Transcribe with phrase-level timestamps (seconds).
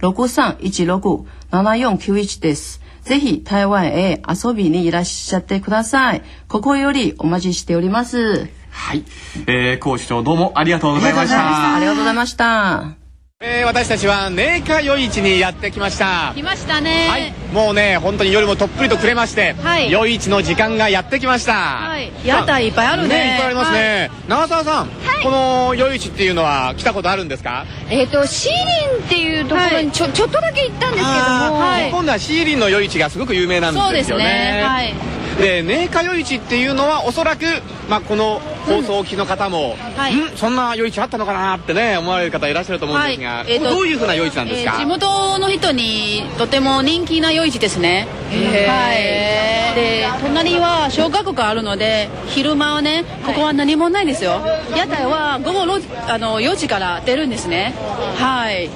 [0.00, 2.80] 0663167491です。
[3.02, 6.22] ぜひ台湾へ遊びにいらっしゃってください。
[6.48, 8.48] ここよりお待ちしております。
[8.70, 9.04] はい。
[9.46, 11.86] えー、高所長どうもありがとうございましあありた。
[11.86, 12.97] がとうございました。
[13.40, 16.32] えー、私たちは寧夏夜市にやってきました。
[16.34, 17.06] 来ましたね。
[17.08, 17.32] はい。
[17.54, 21.52] もうね、本当に夜もとっぷりとくれまして、はい夜市の時間がやってきました。
[21.52, 22.10] はい。
[22.24, 23.08] 屋台いっぱいあるね。
[23.10, 24.10] ねいっぱいありますね。
[24.26, 24.88] 長澤さん、
[25.22, 27.64] この夜市っていうのは来たことあるんですか？
[27.88, 31.14] えっ、とシーリンっていうところにちょ,、ちょっとだけ行ったんですけど
[31.52, 34.24] も、今度はシーリンの夜市がすごく有名なんそうですですよね。
[34.24, 34.62] ね。
[34.64, 34.92] はい。
[35.38, 37.44] で寧夏夜市っていうのはおそらく、
[37.88, 48.08] まあ、この放送を聞きの方も、はいんそんな夜市あったのかなってね思われる方いらっしゃると思うんですが、はいえーとどういうふうな夜市なんですか、えー地元の人にとても人気な夜市ですね。
[48.30, 49.74] はい。
[49.74, 54.40] で、隣は小学校あるので、昼間はね、ここは何もないんですよ。
[54.76, 57.74] 屋台は午後のあの4時から出るんですね。
[58.16, 58.68] はい。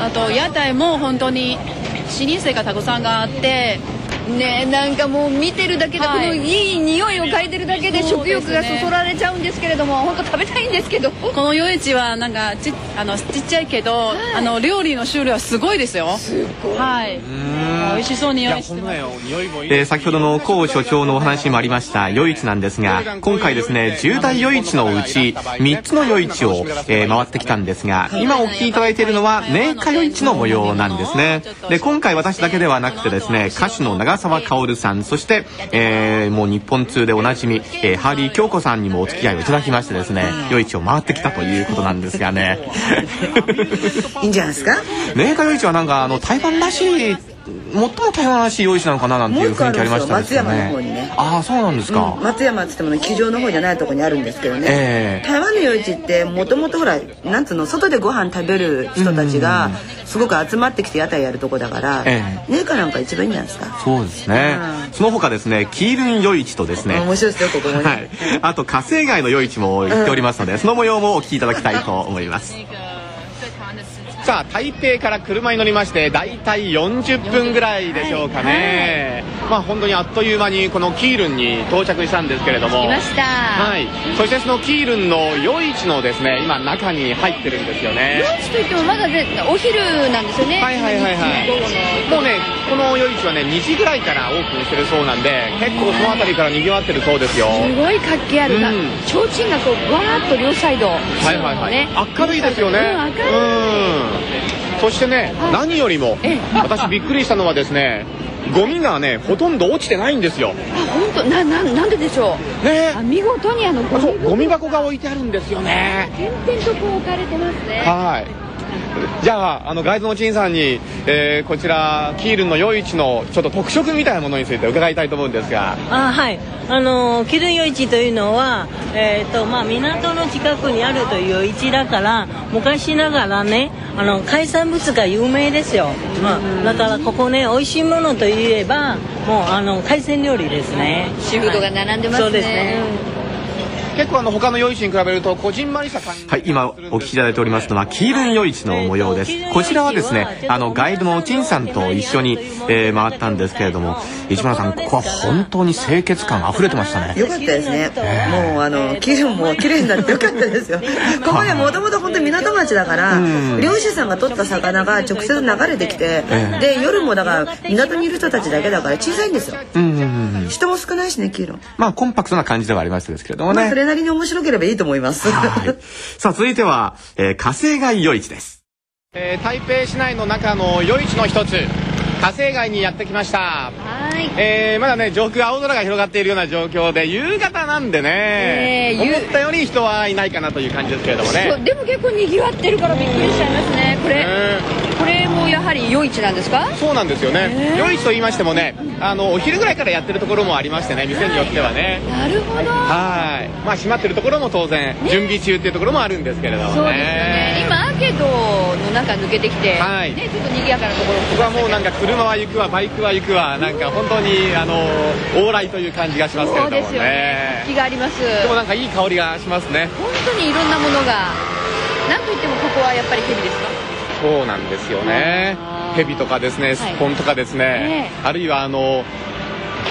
[0.00, 3.78] あと屋台も本当に老舗がたくさんがあって、
[4.28, 6.28] ねなんかもう見てるだけで、はい。
[6.30, 11.10] このいい匂いを嗅いでるだけで食欲がそそられちゃうんですけれども本当食べたいんですけど。
[11.10, 16.16] この夜市はなんかちあのちっちゃいけど、あの料理の種類はすごいですよ。
[16.18, 16.78] すごい。
[16.78, 17.20] はい。
[17.94, 31.42] 美味しそうにいや用意してま先ほどの高所長のお話にもありました夜市なんですが今回ですね10大夜市のうち3つの夜市を、えー回ってきたんですが今お聞きいただいているのは寧夏夜市の模様なんですね。
[31.68, 42.58] で今回私だけではなくてですね歌手の長澤薫さんそして、えーもう日本通でおなじみ、えーハーリー京子さんにもお付き合いをいただきましてですね夜市を回ってきたということなんですがね。
[44.22, 44.76] いいんじゃないですか？
[45.16, 51.14] 寧夏夜市はなんかあの台湾らしい最も台湾らしい夜市なのかななんていう雰囲気ありましたですよもう一個あるんですよ松山の方ねにね。
[51.16, 55.28] ああそうなんですか、松山っつってもね机上の方じゃないとこにあるんですけどね、ええ。
[55.28, 59.70] 台湾の夜市ってもともとほらなんつうの外でご飯食べる人たちが
[60.04, 63.80] すごく集まってきて屋台やるとこだから、えねえかなんか一番いいんじゃないですか？
[63.84, 64.92] そうですね、うん。
[64.92, 67.00] その他ですねキールン夜市とですね。
[67.00, 68.10] 面白いですよここもね、はい、
[68.42, 72.54] あと火星街の夜市も行っておりますので、その模様もお聞きいただきたいと思います
[74.24, 82.82] さあ台北から車に乗りまして大体40分ぐらいでしょうかね、まあ本当にあっという間にこのキールンに到着したんですけれども。
[82.82, 88.22] 来ました、はい、そしてそのキールンの夜市のですね今中に入ってるんですよね。
[88.22, 90.60] ランチといってもまだねお昼なんですよね。
[90.62, 92.10] はいはいはいはい。
[92.10, 97.46] もうねこの夜市はね2時ぐらいからオープンしてるそうなんで結構その辺りから賑わってるそうですよ。
[97.46, 98.90] すごい活気あるな、うん。
[99.06, 100.86] 提灯がこうわーっと両サイド。
[100.86, 101.00] は
[101.32, 101.88] いはいはい、ね。
[102.18, 102.78] 明るいですよね。
[102.78, 104.09] うん明るいうん
[104.80, 106.38] そしてね、何よりもええ。
[106.54, 108.06] 私びっくりしたのはですね
[108.54, 110.54] ゴミがねほとんど落ちてないんですよ。
[110.54, 110.54] あ
[111.14, 111.30] 本当？
[111.30, 112.64] なななんででしょう？
[112.64, 112.94] ね。
[112.96, 114.80] あ見事にあのゴミ箱が。
[114.80, 116.10] 置いてあるんですよね。
[116.16, 117.82] 点々とこう置かれてますね。
[117.84, 118.49] はい
[119.22, 125.76] じゃああのガイドの陳さんに、えーこちらキールンの夜市のちょっと特色みたいなものについて伺いたいと思うんですが。
[125.90, 126.38] あはい。
[126.68, 135.88] あのキルン夜市というのは、えーとまあ、港の近くにあるという夜市だから昔ながらねあの海産物が有名ですよ、
[136.22, 141.08] まあ、だからここね美味しいものといえばもうあの海鮮料理ですね。
[141.18, 142.24] シーフードが並んでますね。
[142.24, 143.19] そうですね
[144.00, 149.32] 結構あの他の夜市に比べるとこじんまりした感じはい今お聞きいただいておりますのはキールン夜市の模様です。
[149.52, 152.38] こちらはですねあのガイドの陳さんと一緒に、
[152.70, 153.98] えー、回ったんですけれども
[154.30, 157.20] 市村さんここは本当に清潔感あふれてましたね。
[157.20, 157.90] よかったですね、
[158.30, 160.80] もうあのキールンも綺麗になってよかったですよ。
[161.22, 163.20] ここねもともと本当に港町だから
[163.60, 166.24] 漁師さんが取った魚が直接流れてきて、
[166.60, 169.56] で夜もだから港にいる人たちだけだから小さいんですよ、
[170.48, 175.28] 人も少ないしねキールンまあコンパクトな感じではありますですけれどもね、まあ、それなりに面白ければいいと思います。
[176.18, 178.64] さあ続いては、えー、火星街夜市です、
[179.14, 181.56] えー、台北市内の中の夜市の一つ
[182.20, 183.72] 火星街にやってきました
[184.20, 184.30] はい。
[184.36, 191.64] えー、まだね上空青空が広がっているような状況で夕方なんでね、えーゆ思ったより人はいないかなという感じですけれどもね。
[191.64, 194.24] でも結構にぎわってるからびっくりしちゃいますねこれ。
[194.24, 196.66] うんこれもやはり夜市なんですか？
[196.76, 197.78] そうなんですよね、えー。
[197.78, 202.00] 夜市と言いましてもねあのお昼ぐらいからやってるところもありましてね店によってはね。
[202.10, 202.70] なるほど。
[202.70, 203.48] はい。
[203.64, 206.74] まあ閉まってるところも当然、準備中っていうところもあるんですけれどもね。
[206.74, 207.64] そうですよね。
[207.66, 210.14] 今アーケードの中抜けてきて、はい。
[210.14, 211.18] ね、ちょっと賑やかなところ。
[211.18, 214.74] ここはもうなんか車は行くわバイクは行くわなんか本当にあの
[215.34, 216.82] 往来という感じがしますけれどもね。
[216.82, 217.64] そうですよね。
[217.66, 218.20] 気があります。
[218.20, 219.88] でもなんかいい香りがしますね。
[219.98, 221.30] 本当にいろんなものが
[222.08, 223.68] なんといってもここはやっぱりヘビですか？
[224.20, 225.56] そうなんですよね。
[225.58, 225.96] あー。
[225.96, 229.04] ヘビとかですねスッポンとかですね、あるいはあの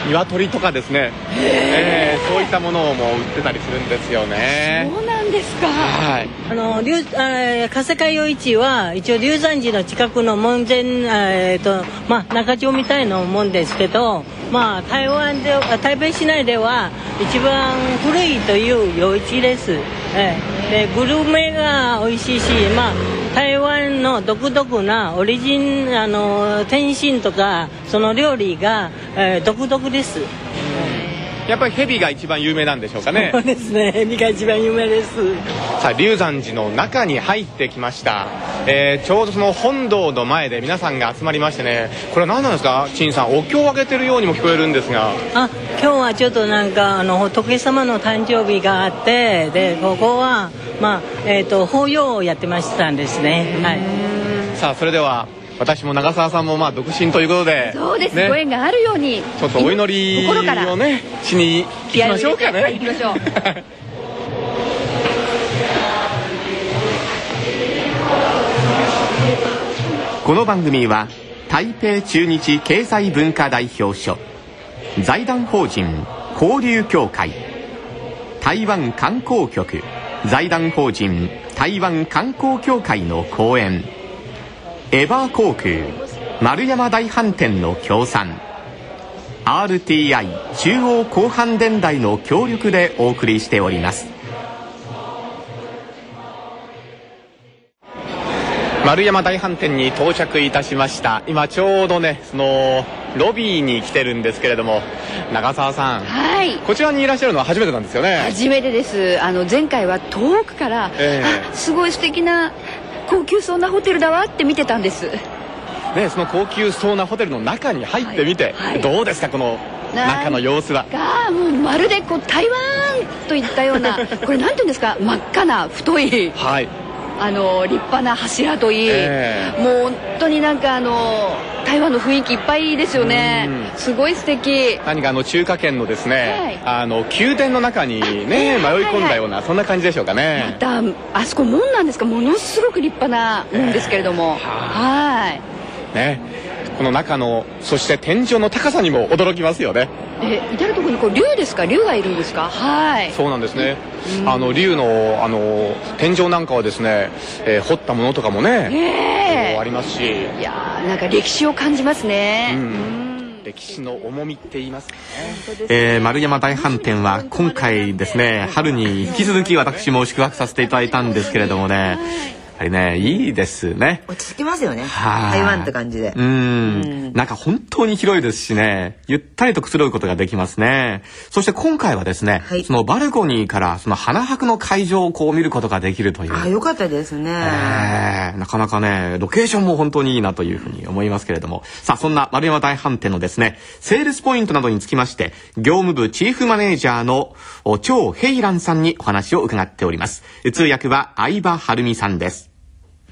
[0.07, 4.89] 鶏とかですね、えーそういったものも売ってたりするんですよね。
[4.93, 5.67] そうなんですか。
[5.67, 6.29] はい。
[6.49, 19.71] あの龍あー加世海夜市は一応龍山寺の近くの門前えーとまあ中町みたいなもんですけどまあ台湾であ台北市内では一番古いという夜市です。
[20.15, 20.35] え
[20.71, 22.93] えでグルメが美味しいしまあ
[23.35, 30.19] 台湾の独特なオリジンあの天津とかその料理が、えー独特です。
[31.49, 33.29] やっぱりヘビが一番有名なんでしょうかね。
[33.33, 33.91] そうですね。
[33.95, 35.09] エビが一番有名です。
[35.81, 38.27] さあ龍山寺の中に入ってきました、
[38.67, 41.89] えーちょうどその本堂の前で皆さんが集まりましてね。
[42.13, 42.87] これは何なんですか？
[42.93, 45.09] 陳さんお経をあげてるようにも聞こえるんですが。
[45.33, 50.51] あ今日はちょっとなんかあの仏様の誕生日があってでここは
[50.81, 53.59] まあえっ、と法要をやってましたんですね。
[53.63, 54.57] はい。
[54.57, 55.27] さあそれでは
[55.59, 58.29] 私も長澤さんもまあ独身ということでそうです、ね。
[58.29, 60.71] ご縁があるようにちょっとお祈り心から。
[60.71, 63.15] をねしに行きましょうかね、はい行きましょう。
[70.25, 71.07] この番組は
[71.49, 74.17] 台北中日経済文化代表所
[75.01, 76.05] 財団法人
[76.39, 77.31] 交流協会
[78.39, 79.83] 台湾観光局
[80.27, 83.83] 財団法人台湾観光協会の講演
[84.91, 85.69] エバー航空
[86.41, 88.41] 丸山大飯店の協賛。
[89.45, 94.07] RTI 中央広範電台の協力でお送りしております。
[98.83, 101.21] 丸山大飯店に到着いたしました。
[101.27, 102.83] 今ちょうどねその
[103.15, 104.81] ロビーに来てるんですけれども。
[105.33, 106.05] 長澤さん。
[106.05, 106.57] はい。
[106.65, 108.21] こちらにいらっしゃるのは初めてなんですよね。
[108.25, 109.21] 初めてです。
[109.21, 111.49] あの前回は遠くから、ええ。
[111.51, 112.51] あすごい素敵な
[113.09, 115.07] 高級そうなホテルだわって見てたんです。
[115.95, 118.73] ねその高級そうなホテルの中に入ってみて、はい。
[118.73, 119.57] はいどうですかこの
[119.95, 120.85] 中の様子は？
[120.91, 122.59] がもうまるでこう台湾
[123.27, 124.97] といったような これなんていうんですか？
[124.99, 126.31] 真っ赤な太い。
[126.35, 126.67] はい
[127.19, 129.61] あの立派な柱といい、ええ。
[129.61, 131.35] もう本当になんかあの
[131.65, 133.47] 台湾の雰囲気いっぱいですよね。
[133.73, 133.77] うん。
[133.77, 134.79] すごい素敵。
[134.85, 136.59] 何かあの中華圏のですね、はい。
[136.81, 140.81] あの宮殿の中にね迷い込んだような、そんな感じでしょうかまねた
[141.13, 142.05] あそこ門なんですか。
[142.05, 145.41] ものすごく立派な門ですけれども、はい。
[145.95, 146.21] ね
[146.79, 149.89] この中のそして天井の高さにも驚きますよね。
[150.21, 151.65] え至る所にこう竜ですか？
[151.65, 152.49] 竜がいるんですか？
[152.49, 153.11] はい。
[153.11, 153.75] そうなんですね。
[154.25, 157.09] あの竜のあの天井なんかはですね、
[157.45, 159.51] えー掘ったものとかもね、え。
[159.55, 163.43] こうありますし、いやーなんか歴史を感じますね、うん。
[163.43, 164.99] 歴史の重みって言いますかね。
[165.67, 171.97] えー、丸山大飯店は今回ですね、春に引き続き私も宿泊させていただいたんですけれどもね、
[172.59, 174.03] やはりね、いいですね。
[174.09, 177.13] 落ち着きますよねはい台湾って感じでうん。
[177.13, 181.03] なんか本当に広いですしね、ゆったりとくつろぐことができますね。
[181.29, 186.35] そして今回はですね、はいそのバルコニーからその花博の会場をこう見ることができるという。
[186.35, 191.63] あよかったですねえーなかなかね、ロケーションも本当にいいなというふうに思いますけれども。
[191.81, 200.23] さあ、そんな丸山大飯店のですね、セールスポイントなどにつきまして、業務部チーフマネージャーのお張平蘭さんにお話を伺っております。
[200.51, 202.48] 通訳は相葉晴美さんです。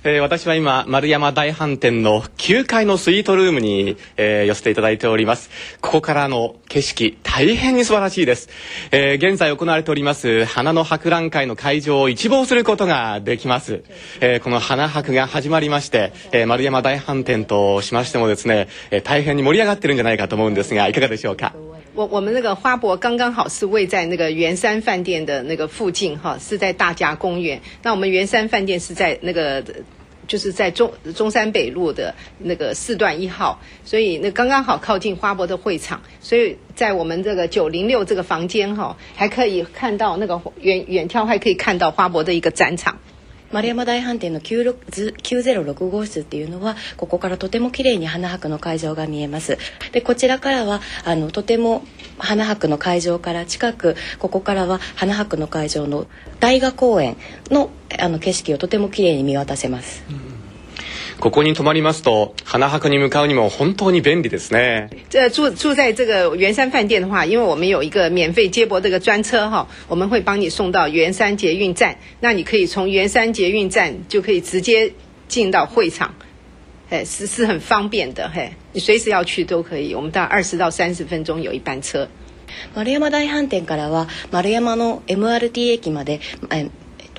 [0.04, 5.50] えー、私は今、丸山大飯店の9階のスイートルームに、えー、寄せていただいております。
[5.82, 8.48] ここからの景色、大変に素晴らしいです。
[8.92, 13.84] えー、現在行われております花の博覧会の会場を一望することができます。
[14.22, 21.54] えー、この花博が始まりまして、えー、丸山大飯店としましてもですね、えー、大変に盛り上がってるんじゃないかと思うんですが、いかがでしょうか？
[21.98, 27.60] 我我们那个花博刚刚好是位在那个圆山饭店的那个附近哈，是在大家公园。
[27.82, 29.64] 那我们圆山饭店是在那个
[30.28, 36.00] 就是在中中山北路的那个四段一号，所以那刚刚好靠近花博的会场。
[36.22, 43.00] 所以在我们这个九零六这个房间哈，还可以看到那个远远眺还可以看到花博的一个展场。
[43.52, 49.58] 丸山大飯店の9065号室っていうのはここからとても綺麗に花博の会場が見えます。
[49.92, 51.84] でこちらからはあのとても
[52.18, 56.08] 花博の会場から近くここからは花博の会場の
[56.40, 57.18] 大河公園
[57.50, 60.37] のあの景色をとても綺麗に見渡せます、うん。
[61.21, 64.91] ここに泊まりますと花博に向かうにも本当に便利ですね。
[65.09, 74.93] 这住住在这个圆山饭店的话，因为我们有一个免费接驳这个专车哈，我们会帮你送到圆山捷运站，那你可以从圆山捷运站就可以直接
[75.29, 76.15] 进到会场，
[76.91, 79.95] 哎，是是很方便的，嘿，你随时要去都可以。
[79.95, 82.09] 我们大概二十到三十分钟有一班车。
[82.75, 86.21] 丸山大飯店からは丸山の MRT 駅まで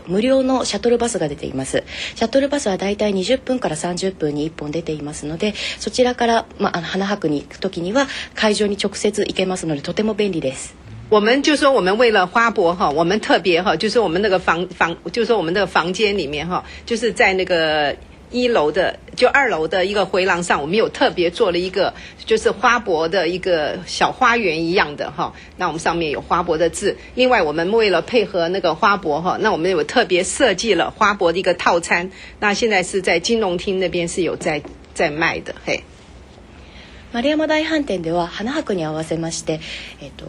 [0.09, 1.85] 無料のシャトルバスが出ています。
[2.17, 10.75] シャトルバスはだいたい20分から30分に1本出ていますのでそちらから、まあ、花博に行く時には会場に直接行けますのでとても便利です。
[11.11, 17.97] 我们就说我们为了花博哈，我们特别哈，就是我们那个房房，就说我们那个房间里面哈，就是在那个
[18.32, 21.94] 一楼的就二楼的一个回廊上，我们有特别做了一个
[22.26, 25.34] 就是花博的一个小花园一样的哈。
[25.58, 26.98] 那我们上面有花博的字。
[27.14, 32.10] 另外，我们为了配合那个花博哈，那我们有特别设计了花博的一个套餐。
[32.40, 34.64] 那现在是在金融厅那边是有在
[34.96, 35.54] 在卖的。
[35.66, 35.84] 嘿。
[37.14, 39.60] 丸山大飯店では花博に合わせまして、
[40.02, 40.26] えっと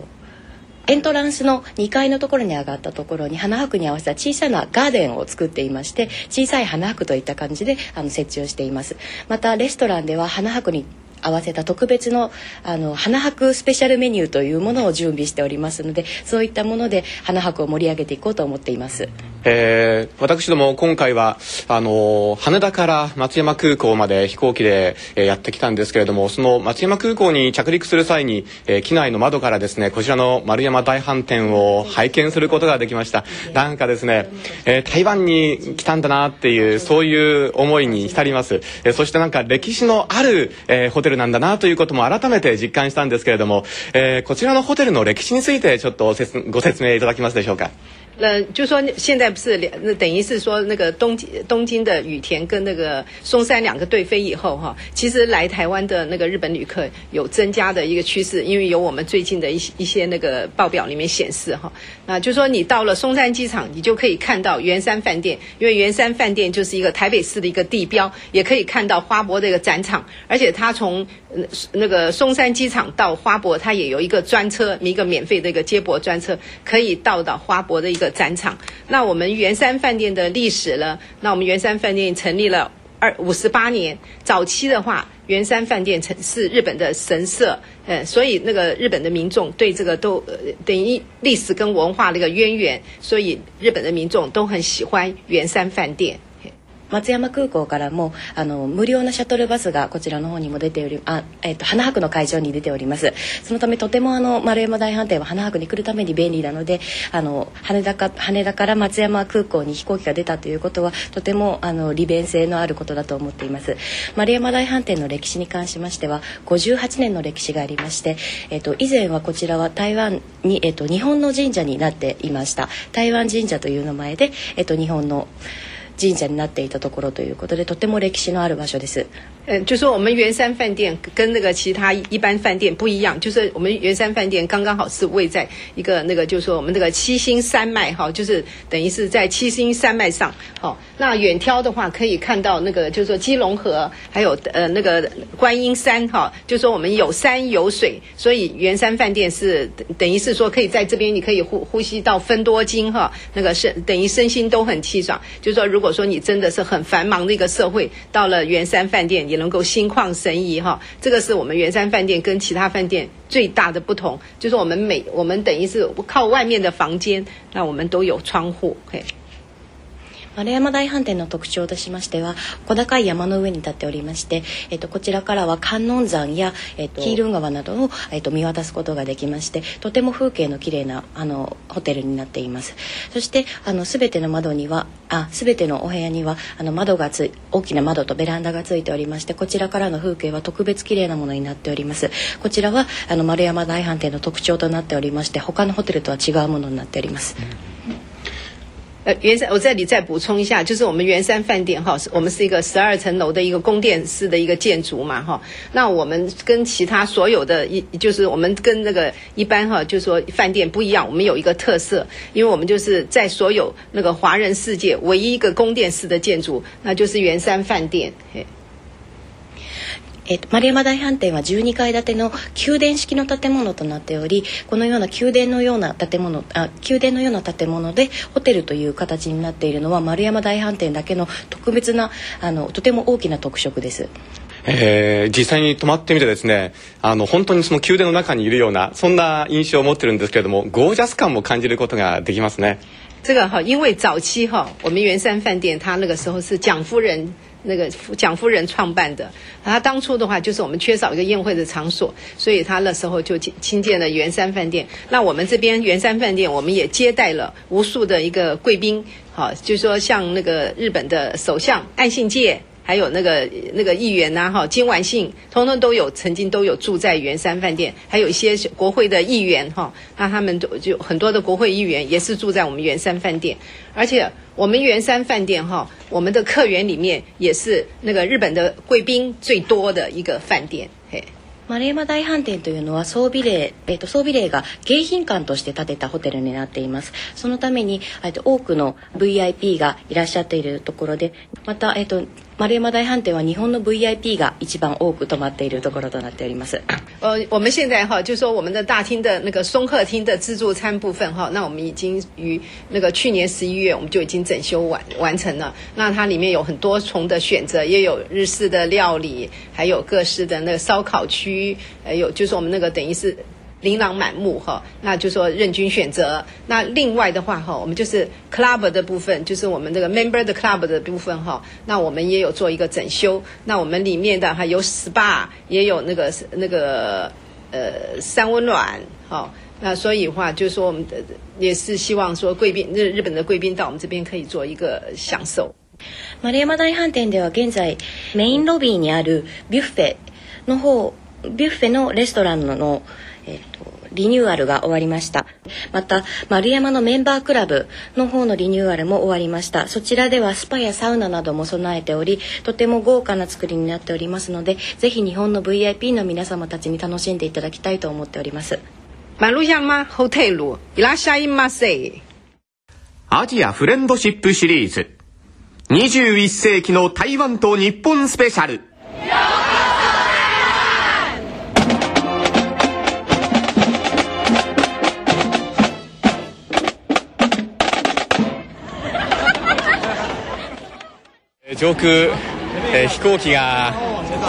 [0.90, 10.86] エントランスの2階のところに上がったところに花博に合わせた小さなガーデンを作っていまして小さい花博といった感じであの設置をしていますまたレストランでは花博に
[11.22, 12.32] 合わせた特別の
[12.64, 19.10] あの花博スペシャルメニューというものを準備しておりますのでそういったもので花博を盛り上げていこうと思っています。
[19.46, 33.24] えー、私ども今回はあの羽田から松山空港まで飛行機で、えー、やってきたんですけれどもその松山空港に着陸する際に、えー、機内の窓からですねこちらの丸山大飯店を拝見することができました。
[33.54, 34.30] なんかですね、
[34.66, 43.64] え、台湾に来たんだなっていうそういう思いに浸ります、え、そしてなんか歴史のある、え、ホテルなんだなということも改めて実感したんですけれども、
[43.94, 46.14] え、こちらのホテルの歴史についてちょっと
[46.50, 47.72] ご説明いただけますでしょうか？
[48.20, 61.72] 呃，就说现在不是两，那等于是说那个东京东京的羽田跟那个松山两个对飞以后哈，其实来台湾的那个日本旅客有增加的一个趋势，因为有我们最近的一些一些那个报表里面显示哈，
[62.06, 71.08] 那就说你到了松山机场，你就可以看到圆山饭店，因为圆山饭店就是一个台北市的一个地标，也可以看到花博的一个展场，而且它从
[71.72, 78.09] 那个松山机场到花博，它也有一个专车，一个免费的一个接驳专车，可以到到花博的一个。
[78.10, 81.00] 展场，那我们圆山饭店的历史呢？
[81.22, 90.24] 那我们圆山饭店成立了二五十八年，早期的话，圆山饭店城是日本的神社，呃，所以那个日本的民众对这个都
[90.66, 96.20] 等于历史跟文化那个渊源，所以日本的民众都很喜欢圆山饭店。
[96.92, 103.14] 松山空港からもあの無料のシャトルバスがこちらの方にも出ておりあ、えーと、花博の会場に出ております。
[103.44, 106.80] そのためとてもあの丸山大飯店は花博に来るために便利なので
[107.12, 113.78] あの羽田か羽田から松山空港に飛行機が出たということはとてもあの利便性のあることだと思っています。
[114.16, 118.18] 丸山大飯店の歴史に関しましては58年の歴史がありまして、
[118.50, 122.70] えーと、以前はこちらは台湾に、えーと、日本の神社になっていました。
[122.92, 129.07] 台湾神社という名前で、えー、と日本の神社になっていたところということでとても歴史のある場所です。
[129.47, 159.40] 嗯，就说我们圆山饭店跟那个其他一般饭店不一样，就是我们圆山饭店刚刚好是位在一个那个，就是说我们这个七星山脉哈，就是等于是在七星山脉上，好，那远眺的话可以看到那个就是说基隆河，还有呃那个观音山哈，就说我们有山有水，所以圆山饭店是等于是说可以在这边你可以呼呼吸到分多金哈，那个是等于身心都很气爽，就是说如果 我说你真的是很繁忙的一个社会，到了圆山饭店也。
[159.40, 168.76] 能够心旷神怡哈，这个是我们圆山饭店跟其他饭店最大的不同，就是我们每我们等于是靠外面的房间，那我们都有窗户。
[168.92, 169.02] 嘿。
[170.36, 172.36] 丸山大飯店の特徴としましては
[172.68, 182.76] 小高い山の上に立っておりまして、えっと、こちらからは観音山や、えっと、キールン川などを、えっと、見渡すことができましてとても風景の綺麗なあのホテルになっています。
[183.12, 192.12] そしてあの全ての窓にはあ全てのお部屋にはあの窓がつ大きな窓とベランダがついておりましてこちらからの風景は特別綺麗なものになっております。
[192.42, 197.79] こちらはあの丸山大飯店の特徴となっておりまして他のホテルとは違うものになっております、うん
[199.06, 205.42] 呃，原山，我这里再补充一下，就是我们圆山饭店哈，是我们是一个十二层楼的一个宫殿式的一个建筑嘛哈。
[205.72, 218.12] 那我们跟其他所有的一，就是我们跟那个一般哈，就是说饭店不一样，我们有一个特色，因为我们就是在所有那个华人世界唯一一个宫殿式的建筑，那就是圆山饭店。
[218.34, 218.46] 嘿。
[220.30, 222.32] えー、丸山大飯店は12階建ての
[222.68, 232.12] 宮殿式の建物となっておりこのような宮殿のような建物あ宮殿のような建物でホテルという形になっているのは丸山大飯店だけの特別な
[232.42, 234.08] あのとても大きな特色です。
[234.66, 242.78] えー、実際に泊まってみてですねあの本当にその宮殿の中にいるようなそんな印象を持ってるんですけれどもゴージャス感も感じることができますね。
[243.24, 249.32] 这个哈，因为早期哈，我们圆山饭店，它那个时候是蒋夫人那个蒋夫人创办的，
[249.64, 254.88] 他当初的话就是我们缺少一个宴会的场所，所以他那时候就新建了圆山饭店。
[255.10, 262.62] 那我们这边圆山饭店，我们也接待了无数的一个贵宾，好，就是说像那个日本的首相岸信介。
[262.84, 273.58] 还有那个那个议员呐、哈，金完信，通通都有曾经都有住在圆山饭店，还有一些国会的议员哈，那他们都就很多的国会议员也是住在我们圆山饭店，
[273.94, 280.90] 而且我们圆山饭店哈，我们的客源里面也是那个日本的贵宾最多的一个饭店。
[281.70, 291.32] 丸山大飯店というのは装備例、えー、と装備例が迎賓館として建てたホテルになっていますそのために、えー、と多くの VIP がいらっしゃっているところで
[291.68, 292.24] また、えー、と
[292.59, 296.81] 丸山大飯店は日本の VIP が一番多く泊まっているところとなっております。
[297.21, 305.75] 呃，我们现在哈，就说我们的大厅的那个松鹤厅的自助餐部分哈，那我们已经于那个去年十一月我们就已经整修完完成了。
[305.97, 313.37] 那它里面有很多重的选择，也有日式的料理，还有各式的那个烧烤区，还有就是我们那个等于是。
[313.81, 316.45] 琳琅满目哈，那就说任君选择。
[316.67, 323.43] 那另外的话哈，我们就是 club 的部分，就是我们这个 member 的 club 的部分哈，那我们也有做一个整修。
[323.67, 327.31] 那我们里面的还有 SPA，也有那个那个
[327.73, 329.53] 呃三温暖哈。
[329.81, 331.17] 那所以话就是说，我们的
[331.59, 335.75] 也是希望说贵宾日日本的贵宾到我们这边可以做一个享受。
[336.41, 337.97] 丸山大飯店では現在
[338.35, 340.17] メインロビーにあるビュッフェ
[340.67, 341.13] の方
[341.51, 343.03] ビュッフェのレストランの
[343.50, 345.48] えーと、リニューアルが終わりました。
[345.92, 349.88] また丸山のメンバークラブの方のリニューアルも終わりました。
[349.88, 358.80] そちらではスパやサウナなども備えておりとても豪華な作りになっておりますのでぜひ日本の VIP の皆様たちに楽しんでいただきたいと思っております。
[359.40, 362.22] 丸山ホテルいらっしゃいませ。
[363.30, 365.18] アジアフレンドシップシリーズ。
[365.90, 368.89] 21世紀の台湾と日本スペシャル
[381.80, 382.04] 上空、
[382.94, 383.94] えー、飛行機が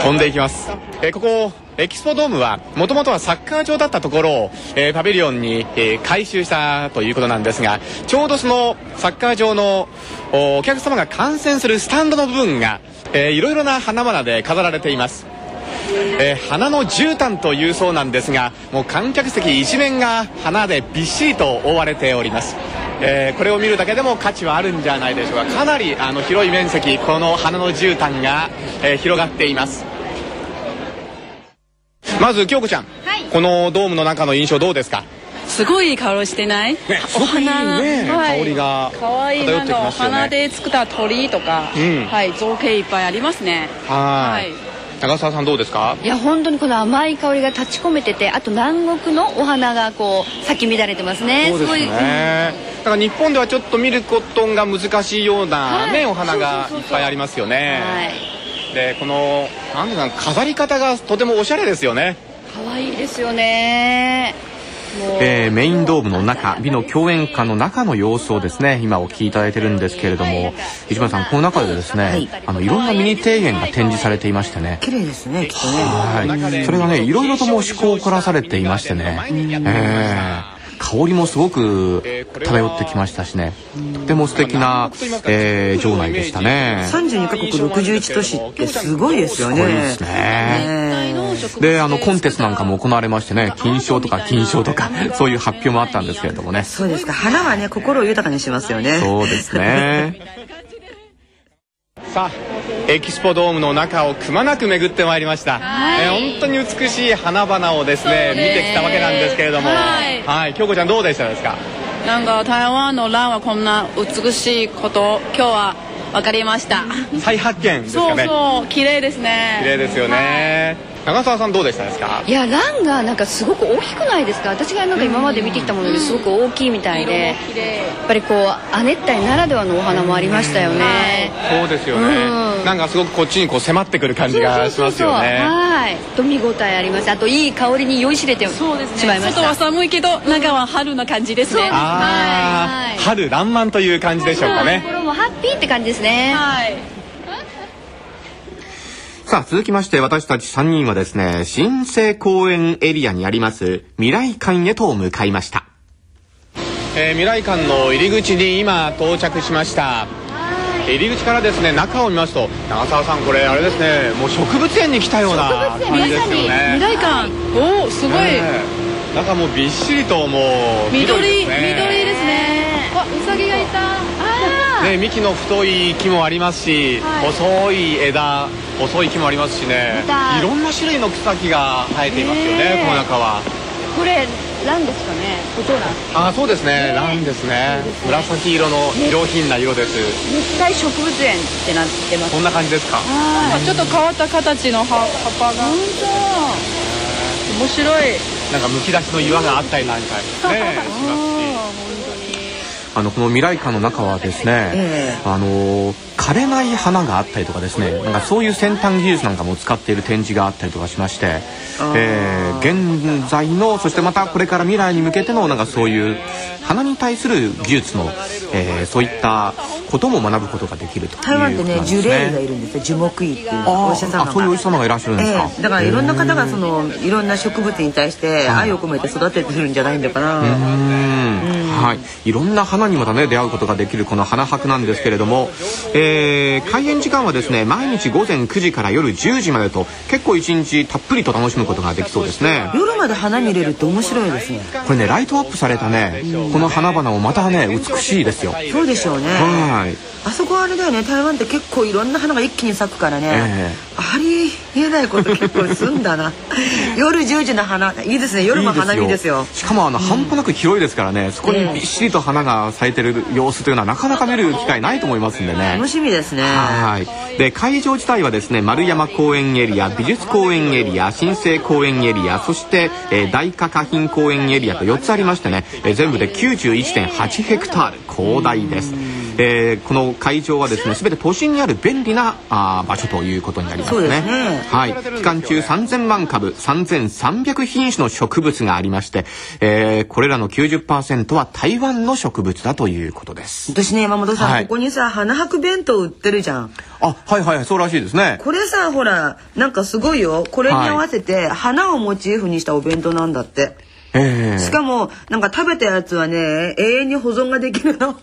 [0.02, 0.68] 飛んでいきます、
[1.00, 9.88] えー、ここエキスポドームはもともとはサッカー場だったところを、えー、パビリオンに、えー、改修したということなんですがちょうどそのサッカー場の
[10.32, 12.80] お客様が観戦するスタンドの部分が、
[13.12, 15.24] えー、いろいろな花々で飾られています。
[16.20, 22.56] えー、花の絨毯というそうなんですがもう観客席一面が花でびっしりと覆われております。
[23.02, 25.46] えー、これを見るだけでも価値はあるんじゃないでしょうか。
[25.46, 28.50] かなりあの広い面積この花の絨毯が、
[28.82, 29.84] えー、広がっています。
[32.20, 35.04] まず京子ちゃん、はい、このドームの中の印象どうですか？
[35.46, 36.78] すごい香りしてない、ね、
[37.16, 37.80] お花。
[37.80, 42.32] ね、はい、香りが可愛いなの花で作った鳥とか、うん、はい。
[42.34, 43.68] 造形いっぱいありますね。
[43.88, 44.69] はい
[45.00, 45.96] 長澤さんどうですか？
[46.02, 51.48] いや本当にこの甘い香りが立ち込めててあと南国のお花がこう咲き乱れてますね。
[51.48, 52.52] そうですね。
[52.78, 57.80] だから日本ではちょっと見ることが難しいようなね、はい、お花がいっぱいありますよね。
[57.82, 58.74] はい。
[58.74, 62.16] でこのなんでか飾り方がとてもおしゃれですよね。
[62.54, 64.34] 可愛いですよね
[65.20, 70.52] えー、メインドームの中美の共演歌の中の様子をですね今お聞きいただいてるんですけれども
[70.88, 74.78] 市村さんこの中でですね、はい、あのいろんなミニ庭園が展示されていましてね。
[74.80, 75.84] 綺麗ですねきっとね。
[75.84, 76.64] はい。
[76.64, 82.02] それがねいろいろともう趣向を凝らされていましてね、えー香りもすごく
[82.42, 83.52] 漂ってきましたしね。
[83.92, 84.90] とても素敵な、
[85.26, 86.88] えー、場内でしたね。
[86.90, 89.56] 32カ国61都市ってすごいですよね。
[89.56, 91.60] すごいですね。
[91.60, 96.64] であのコンテストなんかも行われましてね金賞とか金賞とかそういう発表もあったんですけれどもね。
[96.64, 97.12] そうですか。
[97.12, 99.00] 花はね心を豊かにしますよね。
[99.00, 100.18] そうですね
[102.12, 109.70] さあエキスポドームの中をくまなく巡ってまいりました、はい、えー、本当に美しい花々をですね見てきたわけなんですけれども。
[109.70, 111.54] はい、京子ちゃんどうでしたですか？
[112.06, 115.76] なんか台湾の蘭はこんな美しいこと今日は
[116.12, 116.84] 分かりました。
[117.20, 118.24] 再発見ですかね。
[118.24, 119.60] そうそう綺麗ですね。
[119.62, 122.22] 綺麗ですよね、はい長澤さんどうでしたですか？
[122.26, 124.50] いやランがなんかすごく大きくないですか？
[124.50, 128.36] 私がなんか今まで見てきたものですごく大きいみたいで、うん、やっぱりこう
[128.72, 132.06] 亜熱帯ならではのお花もありましたよね、うん、そうですよね、
[132.58, 135.38] うん、なんかすごくこっちにこう迫ってくる感じがしますよね。
[135.38, 135.96] はい。
[136.16, 137.10] と見応えあります。
[137.10, 146.34] あといい香りに酔いしれてしまいました、ね、外は寒いけど中は春の感じですね、はい、春爛漫という感じでしょうかね、心もハッピーって感じですね。
[146.36, 146.99] はい
[149.30, 155.66] さあ、続きまして私たち3人はですね、新生公園エリアにあります未来館へと向かいました。
[156.96, 160.08] えー、未来館の入り口に今到着しました。
[160.84, 166.80] 入り口からですね中を見ますと長澤さんこれあれですねもう植物園に来たような感じですよね。
[166.80, 167.30] 未来館。
[167.54, 168.42] おおすごい、ね、
[169.14, 170.40] 中もびっしりとも
[170.90, 171.76] う緑ですね。
[171.78, 172.90] 緑ですね。
[172.96, 174.19] わうさぎがいた
[174.82, 180.04] ね、幹の太い木もありますし、はい、細い枝細い木もありますしね。
[180.38, 180.42] い。
[180.42, 183.42] ろんな種類の草木が生えていますよね、この中は。
[183.98, 184.26] これ
[184.66, 185.40] ランですかね？
[186.14, 186.92] あそうですね。
[186.94, 187.82] ランですね。
[188.06, 189.96] 紫色の上品な色です。
[190.32, 192.32] 熱帯植物園ってなってます。
[192.32, 193.00] こんな感じですか？
[193.64, 195.64] ちょっと変わった形の葉葉っぱが。
[195.64, 197.60] 本当。
[197.60, 198.16] 面白い。
[198.52, 202.29] なんかむき出しの岩があったりなんかね します
[202.94, 211.40] あのこの未来館の中はですね、えー、あの枯れない花があったりとかですねなんかそういう先端技術なんかも使っている展示があったりとかしまして、
[211.96, 216.16] えー、現在のそしてまたこれから未来に向けてのなんかそういう
[216.62, 218.04] 花に対する技術の、
[218.52, 219.54] えー、そういった
[219.90, 222.82] ことも学ぶことができるという、ね、台湾ってね樹齢医がいるんですよ。
[222.82, 224.32] 樹木医っていうお医者様が。
[224.32, 230.42] そういうお医者様がいらっしゃるんですか、えー、だからいろんな方がそのいろんな植物に対して愛を込めて育ててるんじゃないんだから、
[231.80, 235.48] はい、いろんな花にまたね出会うことができるこの花博なんですけれども、
[235.94, 242.70] えー、開園時間はですね毎日午前9時から夜10時までと結構一日たっぷりと楽しむことができそうですね。
[242.74, 244.60] 夜まで花見れるって面白いですね。
[244.86, 248.54] これねライトアップされたねこの花々もまたね美しいですよ。
[248.72, 249.26] そうでしょうね。
[249.28, 250.10] はい。
[250.24, 256.32] あそこはあれだよね台湾って結構いろんな花が一気に咲くからね、えー、ありえないこと結構すんだな。
[256.96, 257.92] 夜10時の花。
[258.02, 258.44] いいですね。
[258.44, 259.44] 夜も花見ですよ。
[259.52, 261.30] しかもあの、うん、半端なく広いですからね。
[261.32, 265.74] そこにびっしりと花が咲いてる様子というのはなかなか見る機会ないと思いますんでね。
[265.74, 266.42] 楽しみですね。
[266.42, 267.38] はい。
[267.38, 278.92] で会場自体はですね丸山公園エリア美術公園エリア新生公園エリアそして、えー、大花花浜公園エリアと4つありましてね、えー、全部で91.8ヘクタール広大です、
[279.42, 284.92] えー、この会場はですね全て都心にある便利なあ場所ということになりますね、ね、はい。
[284.92, 289.24] 期間中3000万株3300品種の植物がありまして、
[289.60, 293.72] えー、これらの90%は台湾の植物だということです。
[293.72, 296.70] 私ね山本さん、はい、ここにさ花博弁当売ってるじゃん。
[297.00, 298.38] あはいはいそうらしいですね。
[298.42, 300.44] これさほらなんかすごいよ。
[300.50, 303.76] これに合わせて花をモチーフにしたお弁当なんだって、
[304.12, 308.20] えー、しかもなんか食べたやつはね永遠に保存ができるの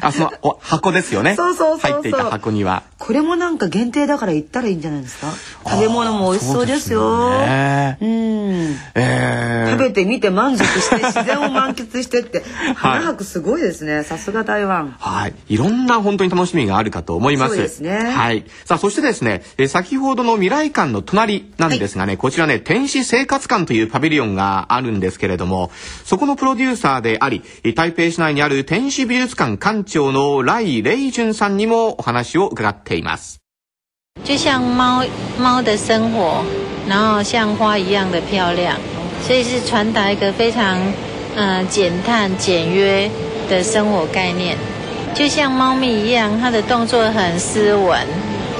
[0.00, 1.34] あ、そのお箱ですよね。
[1.34, 2.82] そうそう入っていた箱には。
[2.98, 5.32] これもなんか限定だから行ったらいいんじゃないですか？
[5.68, 7.28] 食べ物も美味しそうですよ。
[7.28, 8.76] うすね、うん。
[8.94, 12.44] えー、食べてみて満足して自然を満喫してって
[12.76, 14.02] 花博すごいですね。
[14.02, 14.96] さすが台湾。
[14.98, 15.34] はい。
[15.48, 17.54] いろんな本当に楽しみがあるかと思います。
[17.54, 18.12] そうですね。
[18.14, 18.44] はい。
[18.64, 25.70] さあそしてですね、え先ほどの未来館の隣なんですがね、はい、こちらね天使生活館というパビリオンがあるんですけれども、
[26.04, 27.42] そこのプロデューサーであり、
[27.74, 33.40] 台北市内にある天使美術館館長の来レイジュンさんにもお話を伺っています。
[34.24, 35.04] 就像猫
[35.38, 36.42] 猫的生活，
[36.88, 38.76] 然后像花一样的漂亮，
[39.22, 40.76] 所以是传达一个非常
[41.36, 43.08] 嗯、呃、减碳简约
[43.48, 44.56] 的生活概念。
[45.14, 48.04] 就像猫咪一样，它的动作很斯文，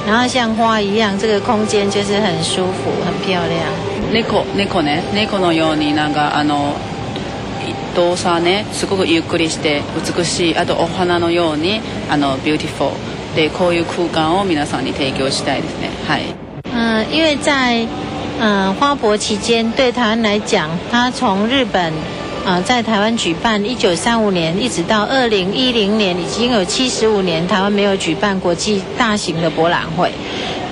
[0.07, 3.61] 然后像花一样，这个空间就是很舒服、很漂亮。
[4.09, 6.73] 猫猫ね、猫のようになんかあの
[7.96, 9.82] 動作ねすごくゆっくりして
[10.16, 16.22] 美しいあとお花のようにあのビューティフォーでこういう空間を皆さんに提供したいですねはい
[16.74, 17.86] 嗯因为在
[18.40, 21.92] 嗯花博期间对台湾来讲它从日本
[22.44, 30.10] 呃，在台湾举办，一九三五年一直到二零一零年，已经有七十五年台湾没有举办国际大型的博览会。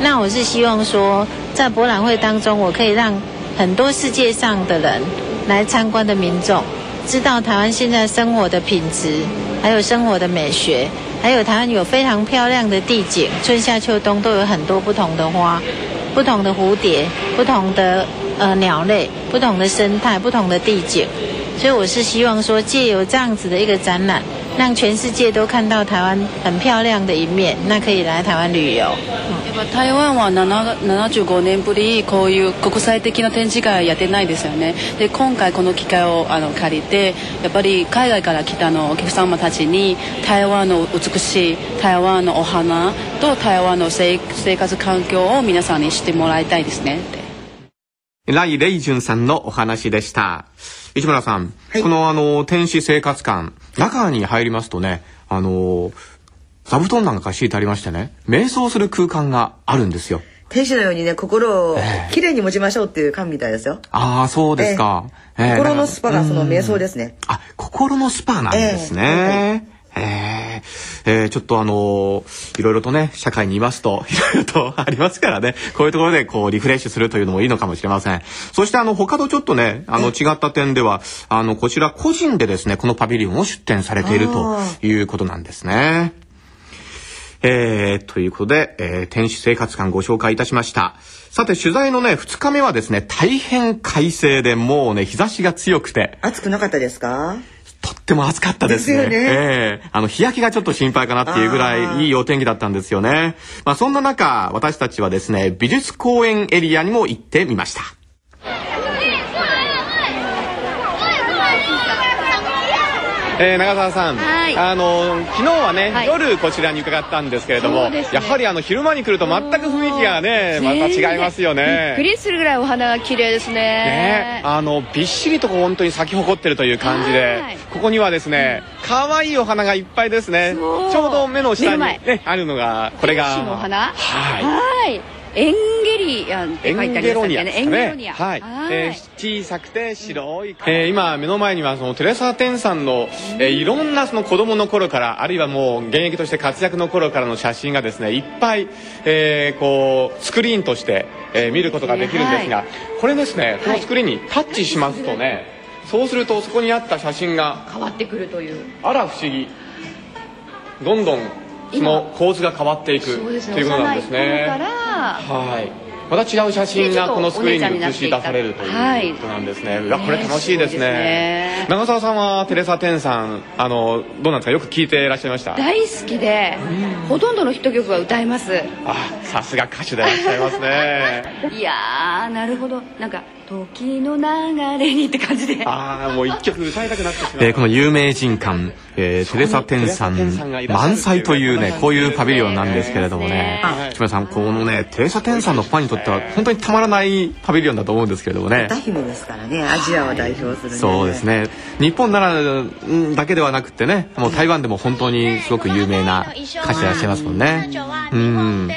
[0.02, 3.14] 那我是希望说，在博览会当中，我可以让
[3.56, 5.00] 很多世界上的人
[5.46, 6.60] 来参观的民众，
[7.07, 9.21] 知道台湾现在生活的品质，
[9.61, 10.87] 还有生活的美学，
[11.21, 15.61] 还有台湾有非常漂亮的地景，春夏秋冬都有很多不同的花，
[16.15, 18.05] 不同的蝴蝶，不同的
[18.39, 21.07] 呃鸟类，不同的生态，不同的地景。
[21.57, 24.21] 所以我是希望说，借由这样子的一个展览，
[24.57, 28.95] 让全世界都看到台湾很漂亮的一面，那可以来台湾旅游。
[29.73, 39.95] 台湾は75年ぶりこういう国際的な展示会やってないですよねで今回この機会をあの借りてやっぱり海外から来たのお客様たちに
[40.27, 42.91] 台湾の美しい台湾のお花
[43.21, 44.19] と台湾の生
[44.57, 46.99] 活環境を皆さんに知ってもらいたいですね
[48.27, 50.47] ライ・レイジュンさんのお話でした。
[50.97, 55.91] 市村さん、はい、このあの、天使生活館、中に入りますとね、あの、
[56.63, 60.21] 座布団なんか敷いてありましてね、瞑想する空間があるんですよ。
[60.47, 61.77] 天使のようにね、心を
[62.11, 63.79] きれいに持ちましょうっていう感みたいですよ。
[63.83, 65.09] えー、ああ、そうですか。
[65.37, 67.17] えー、心のスパがその瞑想ですね。
[67.27, 69.67] あ、心のスパなんですね。
[69.95, 78.21] えー、ちょっとあのー、いろいろとね、社会にいますと、 いろいろとありますからね、こういうところでこうリフレッシュするというのもいいのかもしれません。
[78.53, 86.13] そしてあの、他とちょっとね、あの、違った点では、あの、こちら個人でですね、このパビリオンを出展されているということなんですね。
[87.47, 90.95] えー、ということで、えー、天使生活館ご紹介いたしました。
[91.29, 96.17] さて、取材のね、2日目はですね、大変快晴で、もうね、日差しが強くて。
[96.21, 97.35] 暑くなかったですか？
[97.85, 98.97] とっても暑かったですね。
[98.97, 103.35] ですねええー、あの、日焼けがちょっと心配かなっていうぐらいいいお天気だったんですよね。
[103.65, 107.81] まあ、そんな中、私たちはですね、美術公園エリアにも行ってみました。
[113.37, 121.95] えー、長澤さん、はい、あの昨日はね、はい、夜こちらに伺ったんですけれども、ね、やはりあの昼間に来ると全く雰囲気がねまた違いますよね。
[121.97, 123.55] びっくりするぐらいお花が綺麗ですね。
[123.55, 124.41] ね。
[124.43, 127.41] あのびっしりと本当に咲き誇ってるという感じで
[127.73, 130.55] ここにはですね可愛いお花がいっぱいですね。
[130.55, 133.35] ちょうど目の下に、ね、あるのがこれが。
[133.35, 133.93] 天使の花。
[133.93, 135.01] はい。
[135.35, 135.74] エンゲ
[136.05, 137.51] リアンって書いてありましたね。
[137.55, 138.13] エンゲロニア。
[138.13, 138.43] はい。
[138.71, 140.55] えー、小さくて白い。
[140.65, 143.07] えー、今目の前にはそのテレサ・テンさんの、
[143.39, 148.67] えー、いろんなその子供の頃からあるいはもう現役として活躍の頃からの写真がですねいっぱい、
[149.05, 152.65] えー、こうスクリーンとして、えー、見ることができるんですが、はい、
[153.01, 155.45] これですねこのスクリーンにタッチしますとね、
[155.81, 159.47] はい、そうするとそこにあった写真が変わってくるというあら不思議
[160.83, 161.19] どんどん
[161.71, 164.47] その構図が変わっていくということなんですね。
[164.47, 169.77] はいまた違う写真がこのスクリーンに映し出されるということなんですね。
[169.77, 171.65] うわこれ楽しいですね。
[171.69, 174.51] 長澤さんはテレサ・テンさんあのどうなんですか？
[174.51, 175.55] よく聞いていらっしゃいました？
[175.55, 176.57] 大好きで、
[177.09, 178.61] ほとんどのヒット曲は歌います。
[178.85, 181.23] あさすが歌手でいらっしゃいますね。
[181.57, 181.71] いや
[182.31, 184.23] なるほどなんか時の流
[184.79, 185.65] れにって感じで。
[185.65, 190.17] ああもう一曲歌いたくなってしまう、えー、この有名人館、えー、テレサ・テンさん
[190.67, 193.61] 満載というねこういうパビリオンなんですけれどもね。
[193.93, 198.65] 木村さんこのねテレサ・テンさんのファンにとっては本当にたまらないパビリオンだと思うんですけれどもね。
[198.65, 199.63] 歌姫ですからね。
[199.63, 201.47] アジアを代表する、ね、そうですね。
[201.79, 202.33] 日本なら
[203.15, 206.25] だけではなくてねもう台湾でも本当にすごく有名な
[206.63, 207.69] 歌手いらっしゃいますもんね。
[208.11, 208.69] うん。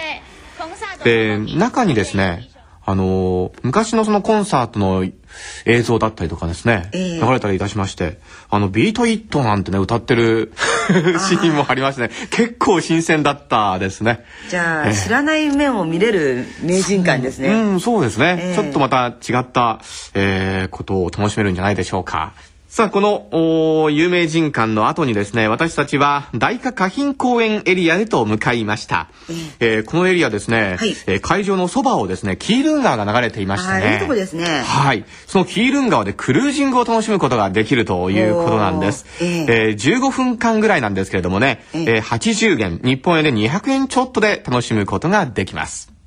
[1.05, 2.49] で中にですね
[2.88, 5.05] あのー、昔のそのコンサートの
[5.66, 10.55] 映像だったりとかですね、えー、流れたりいたしまして、あの、ビートイットなんてね、歌ってる
[10.88, 14.24] シーンもありましてね、結構新鮮だったですね。
[14.48, 17.51] じゃあ、えー、知らない面を見れる名人館ですね。
[17.51, 19.83] うん、そうですね、えー、ちょっとまた違った、
[20.14, 22.33] えー、ことを楽しめるんじゃないでしょうか。
[22.69, 29.09] さあ、この有名人館の後にですね、私たちは大化花浜公園エリアへと向かいました。
[29.59, 33.95] えー、このエリアですね、はい、えー、会場のそばをですね、キールン川が流れていましてね。
[33.95, 34.45] いいとこですね。
[34.45, 35.07] はい。
[35.27, 39.07] そのキールン川でクルージングを楽しむことができるということなんです。
[39.23, 45.98] えー、えー、15分間ぐらいなんですけれどもね、えー、80元、日本円で200円ちょっとで楽しむことができます。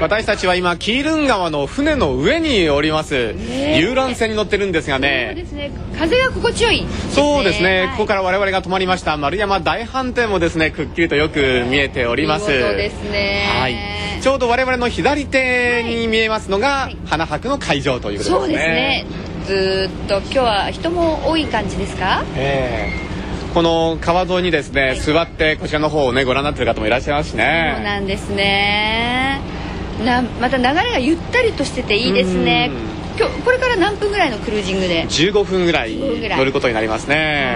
[0.00, 3.34] 私たちは今キールン川の船の上におります、
[3.76, 9.16] 遊覧船に乗ってるんですがね、ね、風が心地よい、そうですね、はい、ここから我々が泊まりました。
[9.16, 12.46] 丸山大飯店もですねくっきりとよく見えております。
[12.46, 13.76] ですね、はい、
[14.22, 19.04] ちょうど我々の左手に見えますのが、はい、花博の会場ということですね。
[19.46, 19.88] そうですね。
[19.88, 22.22] ずっと今日は人も多い感じですか？
[22.36, 23.04] ええ。
[23.04, 23.08] ー
[23.54, 27.72] この川沿いにですね、座ってこちらの方をねご覧になってる方もいらっしゃいますしね。
[27.76, 29.40] そうなんですね
[30.04, 32.70] なまた流れがゆったりとしてていいですね。
[33.18, 36.38] 今日これから何分ぐらいのクルージングで？15分ぐらい分ぐらい。
[36.38, 37.52] 乗ることになりますね。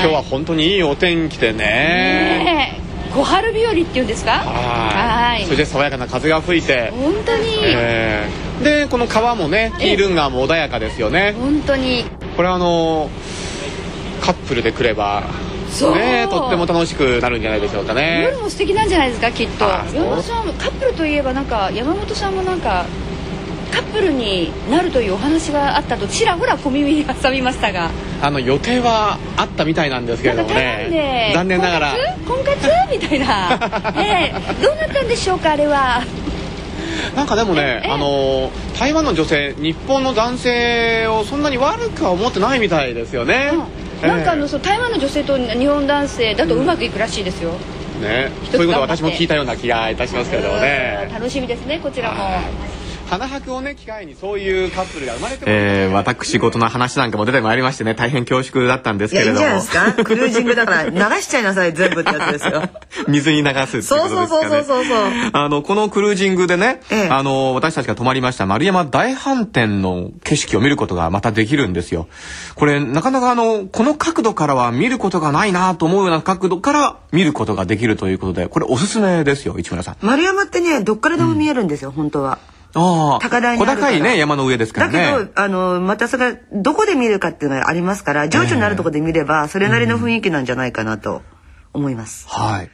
[0.00, 1.58] 今日は本当にいいお天気でね。
[1.58, 2.84] ねえ。
[3.14, 4.32] 小春日和っていうんですか？
[4.32, 5.36] はい。
[5.36, 5.44] はい。
[5.44, 6.90] それで爽やかな風が吹いて。
[6.90, 11.34] 本当に、えーでこの川もねキールン川も穏やかですよね。
[11.38, 12.04] 本当に。
[12.36, 13.10] これはあの
[14.22, 15.24] カップルで来れば
[15.94, 18.22] ねとっても楽しくなるんじゃないでしょうかね。
[18.24, 19.64] 夜も素敵なんじゃないですかきっと。
[19.64, 22.86] 山本さんカップルといえばなんか山本さんもなんか
[23.72, 27.90] カップルになるというお話があったとちらほら小耳に挟みましたが。
[28.22, 31.94] あの予定はあったみたいなんですけれどもね残念ながら。
[32.26, 32.68] 婚活？
[32.68, 32.92] 婚活？
[32.92, 33.92] みたいな。
[33.92, 34.62] ねえ。
[34.62, 36.02] どうなったんでしょうかあれは。
[37.16, 47.52] なんかでもね、あの台湾の女性日本の男性をそんなに悪くは思ってないみたいですよね、ええなんかあのそう台湾の女性と日本男性だとうまくいくらしいですよ、
[48.00, 48.30] ね。
[48.50, 51.08] つそういうこと私も聞いたような気がいたしますけれどもね。
[51.12, 52.18] 楽しみですねこちらも
[53.08, 59.46] 花博をね機会にそういうカップルが生まれてもえー、私事の話なんかも出てまいりましてね、大変恐縮だったんですいやいけれども。
[59.56, 62.62] いんじゃないですか クルージングだから流しちゃいなさい全部ってやつですよ
[63.08, 63.98] 水に流すっていうことですかね。
[63.98, 64.96] そうそうそうそうそう
[65.32, 72.08] あの、このクルージングでね、ええあの、私たちが泊まりました丸山大飯店の景色を見ることがまたできるんですよ。
[72.54, 79.96] これ、なかなかあの、この角度からは見ることがないなと思うような角度から見ることができるということで、これおすすめですよ、市村さん。
[80.00, 82.38] 丸山ってねどっからでも見えるんですよ、本当は
[82.74, 85.24] 高台に小あるから高いね、山の上ですからだけね。
[85.26, 91.22] ど、あのまたそれどこで見るかっていうのがありますから情緒のあるところで見ればそれなりの雰囲気なんじゃないかなと
[91.72, 92.70] 思います、はい。